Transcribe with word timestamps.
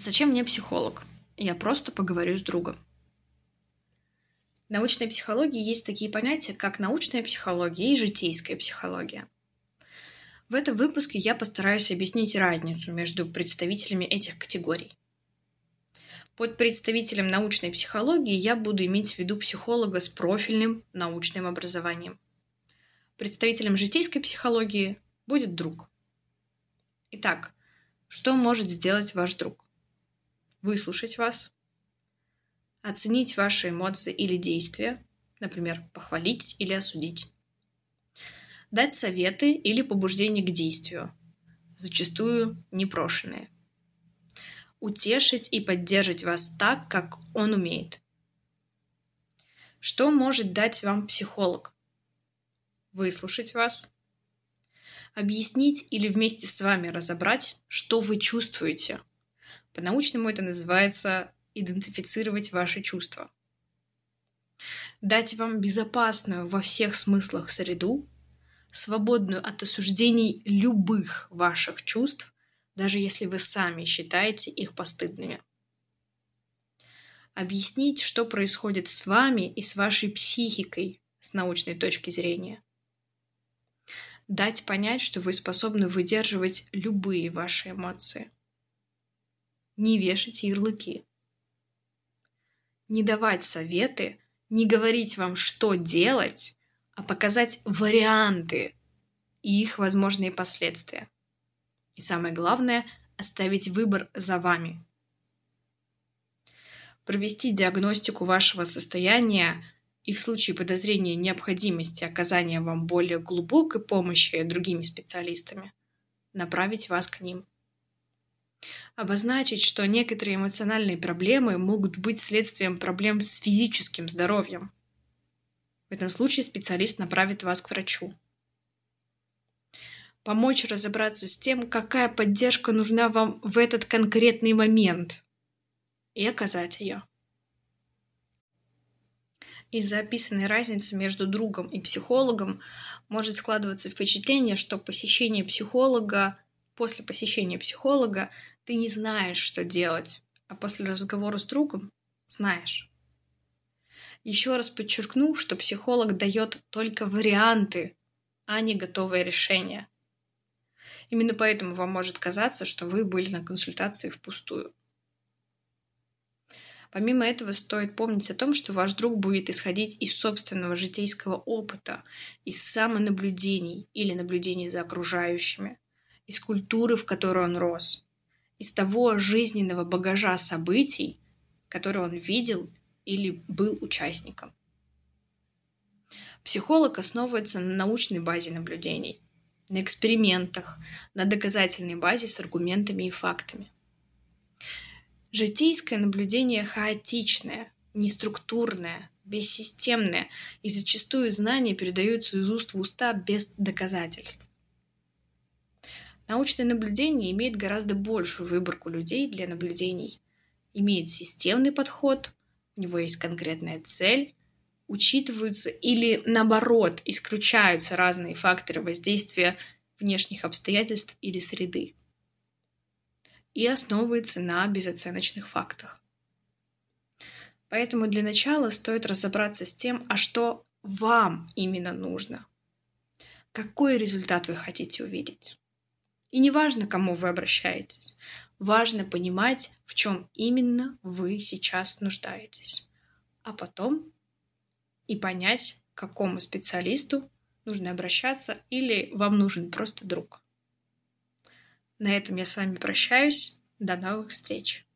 Зачем 0.00 0.28
мне 0.28 0.44
психолог? 0.44 1.02
Я 1.36 1.56
просто 1.56 1.90
поговорю 1.90 2.38
с 2.38 2.42
другом. 2.42 2.78
В 4.68 4.70
научной 4.72 5.08
психологии 5.08 5.60
есть 5.60 5.84
такие 5.84 6.08
понятия, 6.08 6.54
как 6.54 6.78
научная 6.78 7.24
психология 7.24 7.92
и 7.92 7.96
житейская 7.96 8.56
психология. 8.56 9.26
В 10.48 10.54
этом 10.54 10.76
выпуске 10.76 11.18
я 11.18 11.34
постараюсь 11.34 11.90
объяснить 11.90 12.36
разницу 12.36 12.92
между 12.92 13.26
представителями 13.26 14.04
этих 14.04 14.38
категорий. 14.38 14.92
Под 16.36 16.56
представителем 16.56 17.26
научной 17.26 17.72
психологии 17.72 18.36
я 18.36 18.54
буду 18.54 18.84
иметь 18.84 19.14
в 19.14 19.18
виду 19.18 19.36
психолога 19.36 19.98
с 19.98 20.08
профильным 20.08 20.84
научным 20.92 21.44
образованием. 21.44 22.20
Представителем 23.16 23.76
житейской 23.76 24.20
психологии 24.20 25.00
будет 25.26 25.56
друг. 25.56 25.90
Итак, 27.10 27.52
что 28.06 28.36
может 28.36 28.70
сделать 28.70 29.16
ваш 29.16 29.34
друг? 29.34 29.67
Выслушать 30.62 31.18
вас, 31.18 31.52
оценить 32.82 33.36
ваши 33.36 33.70
эмоции 33.70 34.12
или 34.12 34.36
действия, 34.36 35.04
например, 35.40 35.88
похвалить 35.92 36.56
или 36.58 36.72
осудить, 36.72 37.32
дать 38.70 38.92
советы 38.92 39.52
или 39.52 39.82
побуждение 39.82 40.44
к 40.44 40.50
действию, 40.50 41.14
зачастую 41.76 42.62
непрошенные, 42.70 43.48
утешить 44.80 45.48
и 45.52 45.60
поддержать 45.60 46.24
вас 46.24 46.54
так, 46.58 46.88
как 46.88 47.18
он 47.34 47.52
умеет. 47.52 48.00
Что 49.80 50.10
может 50.10 50.52
дать 50.52 50.82
вам 50.82 51.06
психолог? 51.06 51.72
Выслушать 52.92 53.54
вас, 53.54 53.92
объяснить 55.14 55.86
или 55.90 56.08
вместе 56.08 56.48
с 56.48 56.60
вами 56.60 56.88
разобрать, 56.88 57.62
что 57.68 58.00
вы 58.00 58.18
чувствуете– 58.18 59.00
по-научному 59.78 60.28
это 60.28 60.42
называется 60.42 61.32
идентифицировать 61.54 62.50
ваши 62.50 62.82
чувства. 62.82 63.30
Дать 65.00 65.34
вам 65.34 65.60
безопасную 65.60 66.48
во 66.48 66.60
всех 66.60 66.96
смыслах 66.96 67.48
среду, 67.48 68.10
свободную 68.72 69.38
от 69.38 69.62
осуждений 69.62 70.42
любых 70.44 71.28
ваших 71.30 71.84
чувств, 71.84 72.34
даже 72.74 72.98
если 72.98 73.26
вы 73.26 73.38
сами 73.38 73.84
считаете 73.84 74.50
их 74.50 74.74
постыдными. 74.74 75.40
Объяснить, 77.34 78.00
что 78.00 78.26
происходит 78.26 78.88
с 78.88 79.06
вами 79.06 79.48
и 79.48 79.62
с 79.62 79.76
вашей 79.76 80.10
психикой 80.10 81.00
с 81.20 81.34
научной 81.34 81.76
точки 81.76 82.10
зрения. 82.10 82.64
Дать 84.26 84.64
понять, 84.66 85.02
что 85.02 85.20
вы 85.20 85.32
способны 85.32 85.86
выдерживать 85.86 86.66
любые 86.72 87.30
ваши 87.30 87.70
эмоции– 87.70 88.32
не 89.78 89.96
вешать 89.96 90.42
ярлыки. 90.42 91.06
Не 92.88 93.02
давать 93.02 93.42
советы, 93.42 94.18
не 94.50 94.66
говорить 94.66 95.16
вам, 95.16 95.36
что 95.36 95.74
делать, 95.74 96.56
а 96.92 97.02
показать 97.02 97.60
варианты 97.64 98.74
и 99.40 99.62
их 99.62 99.78
возможные 99.78 100.32
последствия. 100.32 101.08
И 101.94 102.00
самое 102.00 102.34
главное– 102.34 102.84
оставить 103.16 103.68
выбор 103.68 104.10
за 104.14 104.38
вами. 104.38 104.84
Провести 107.04 107.52
диагностику 107.52 108.24
вашего 108.24 108.64
состояния 108.64 109.64
и 110.02 110.12
в 110.12 110.20
случае 110.20 110.56
подозрения 110.56 111.14
необходимости 111.14 112.04
оказания 112.04 112.60
вам 112.60 112.86
более 112.86 113.18
глубокой 113.18 113.80
помощи 113.80 114.42
другими 114.42 114.82
специалистами 114.82 115.72
направить 116.32 116.88
вас 116.88 117.06
к 117.06 117.20
ним– 117.20 117.46
Обозначить, 118.96 119.62
что 119.62 119.86
некоторые 119.86 120.36
эмоциональные 120.36 120.96
проблемы 120.96 121.58
могут 121.58 121.98
быть 121.98 122.20
следствием 122.20 122.78
проблем 122.78 123.20
с 123.20 123.36
физическим 123.36 124.08
здоровьем. 124.08 124.72
В 125.88 125.94
этом 125.94 126.10
случае 126.10 126.44
специалист 126.44 126.98
направит 126.98 127.42
вас 127.44 127.62
к 127.62 127.70
врачу. 127.70 128.12
Помочь 130.22 130.64
разобраться 130.64 131.26
с 131.26 131.38
тем, 131.38 131.70
какая 131.70 132.08
поддержка 132.08 132.72
нужна 132.72 133.08
вам 133.08 133.40
в 133.42 133.56
этот 133.56 133.84
конкретный 133.84 134.52
момент, 134.52 135.24
и 136.14 136.26
оказать 136.26 136.80
ее. 136.80 137.04
Из-за 139.70 140.00
описанной 140.00 140.46
разницы 140.46 140.96
между 140.96 141.26
другом 141.26 141.66
и 141.68 141.80
психологом 141.80 142.60
может 143.08 143.34
складываться 143.34 143.88
впечатление, 143.90 144.56
что 144.56 144.78
посещение 144.78 145.44
психолога 145.44 146.38
после 146.78 147.04
посещения 147.04 147.58
психолога 147.58 148.30
ты 148.62 148.76
не 148.76 148.88
знаешь, 148.88 149.38
что 149.38 149.64
делать, 149.64 150.22
а 150.46 150.54
после 150.54 150.86
разговора 150.86 151.36
с 151.36 151.44
другом 151.44 151.90
знаешь. 152.28 152.88
Еще 154.22 154.56
раз 154.56 154.70
подчеркну, 154.70 155.34
что 155.34 155.56
психолог 155.56 156.16
дает 156.16 156.62
только 156.70 157.06
варианты, 157.06 157.96
а 158.46 158.60
не 158.60 158.76
готовое 158.76 159.24
решение. 159.24 159.88
Именно 161.10 161.34
поэтому 161.34 161.74
вам 161.74 161.90
может 161.90 162.20
казаться, 162.20 162.64
что 162.64 162.86
вы 162.86 163.04
были 163.04 163.28
на 163.28 163.44
консультации 163.44 164.08
впустую. 164.08 164.72
Помимо 166.92 167.26
этого, 167.26 167.50
стоит 167.52 167.96
помнить 167.96 168.30
о 168.30 168.34
том, 168.36 168.54
что 168.54 168.72
ваш 168.72 168.94
друг 168.94 169.18
будет 169.18 169.50
исходить 169.50 169.96
из 170.00 170.16
собственного 170.16 170.76
житейского 170.76 171.34
опыта, 171.38 172.04
из 172.44 172.62
самонаблюдений 172.62 173.88
или 173.94 174.14
наблюдений 174.14 174.68
за 174.68 174.82
окружающими, 174.82 175.76
из 176.28 176.38
культуры, 176.38 176.94
в 176.94 177.04
которой 177.04 177.46
он 177.46 177.56
рос, 177.56 178.04
из 178.58 178.70
того 178.70 179.18
жизненного 179.18 179.84
багажа 179.84 180.36
событий, 180.36 181.18
которые 181.68 182.04
он 182.04 182.12
видел 182.12 182.70
или 183.04 183.42
был 183.48 183.78
участником. 183.80 184.52
Психолог 186.44 186.98
основывается 186.98 187.60
на 187.60 187.74
научной 187.74 188.20
базе 188.20 188.52
наблюдений, 188.52 189.20
на 189.68 189.80
экспериментах, 189.80 190.78
на 191.14 191.24
доказательной 191.24 191.96
базе 191.96 192.26
с 192.26 192.38
аргументами 192.40 193.04
и 193.04 193.10
фактами. 193.10 193.70
Житейское 195.32 195.98
наблюдение 195.98 196.64
хаотичное, 196.64 197.72
неструктурное, 197.94 199.10
бессистемное, 199.24 200.28
и 200.62 200.70
зачастую 200.70 201.30
знания 201.30 201.74
передаются 201.74 202.38
из 202.38 202.50
уст 202.50 202.72
в 202.72 202.80
уста 202.80 203.12
без 203.12 203.48
доказательств. 203.58 204.48
Научное 206.28 206.66
наблюдение 206.66 207.32
имеет 207.32 207.56
гораздо 207.56 207.94
большую 207.94 208.50
выборку 208.50 208.90
людей 208.90 209.28
для 209.28 209.48
наблюдений. 209.48 210.20
Имеет 210.74 211.08
системный 211.08 211.72
подход, 211.72 212.32
у 212.76 212.82
него 212.82 212.98
есть 212.98 213.16
конкретная 213.16 213.80
цель, 213.80 214.34
учитываются 214.88 215.70
или, 215.70 216.22
наоборот, 216.26 217.00
исключаются 217.06 217.96
разные 217.96 218.34
факторы 218.34 218.82
воздействия 218.82 219.56
внешних 219.98 220.44
обстоятельств 220.44 221.16
или 221.22 221.38
среды. 221.38 221.94
И 223.54 223.66
основывается 223.66 224.40
на 224.40 224.66
безоценочных 224.66 225.48
фактах. 225.48 226.02
Поэтому 227.70 228.06
для 228.06 228.22
начала 228.22 228.68
стоит 228.68 229.06
разобраться 229.06 229.64
с 229.64 229.72
тем, 229.72 230.04
а 230.08 230.16
что 230.16 230.66
вам 230.82 231.48
именно 231.54 231.92
нужно. 231.92 232.46
Какой 233.52 233.96
результат 233.96 234.48
вы 234.48 234.56
хотите 234.56 235.04
увидеть? 235.04 235.58
И 236.30 236.38
не 236.38 236.50
важно, 236.50 236.86
к 236.86 236.90
кому 236.90 237.14
вы 237.14 237.28
обращаетесь. 237.28 238.16
Важно 238.58 239.04
понимать, 239.04 239.70
в 239.86 239.94
чем 239.94 240.28
именно 240.34 240.98
вы 241.02 241.38
сейчас 241.38 242.00
нуждаетесь. 242.00 242.90
А 243.42 243.52
потом 243.52 244.12
и 245.06 245.16
понять, 245.16 245.82
к 245.94 246.00
какому 246.00 246.40
специалисту 246.40 247.30
нужно 247.64 247.90
обращаться 247.90 248.58
или 248.70 249.10
вам 249.14 249.38
нужен 249.38 249.70
просто 249.70 250.06
друг. 250.06 250.42
На 251.98 252.16
этом 252.16 252.36
я 252.36 252.44
с 252.44 252.56
вами 252.56 252.76
прощаюсь. 252.76 253.60
До 253.78 253.96
новых 253.96 254.30
встреч! 254.30 254.87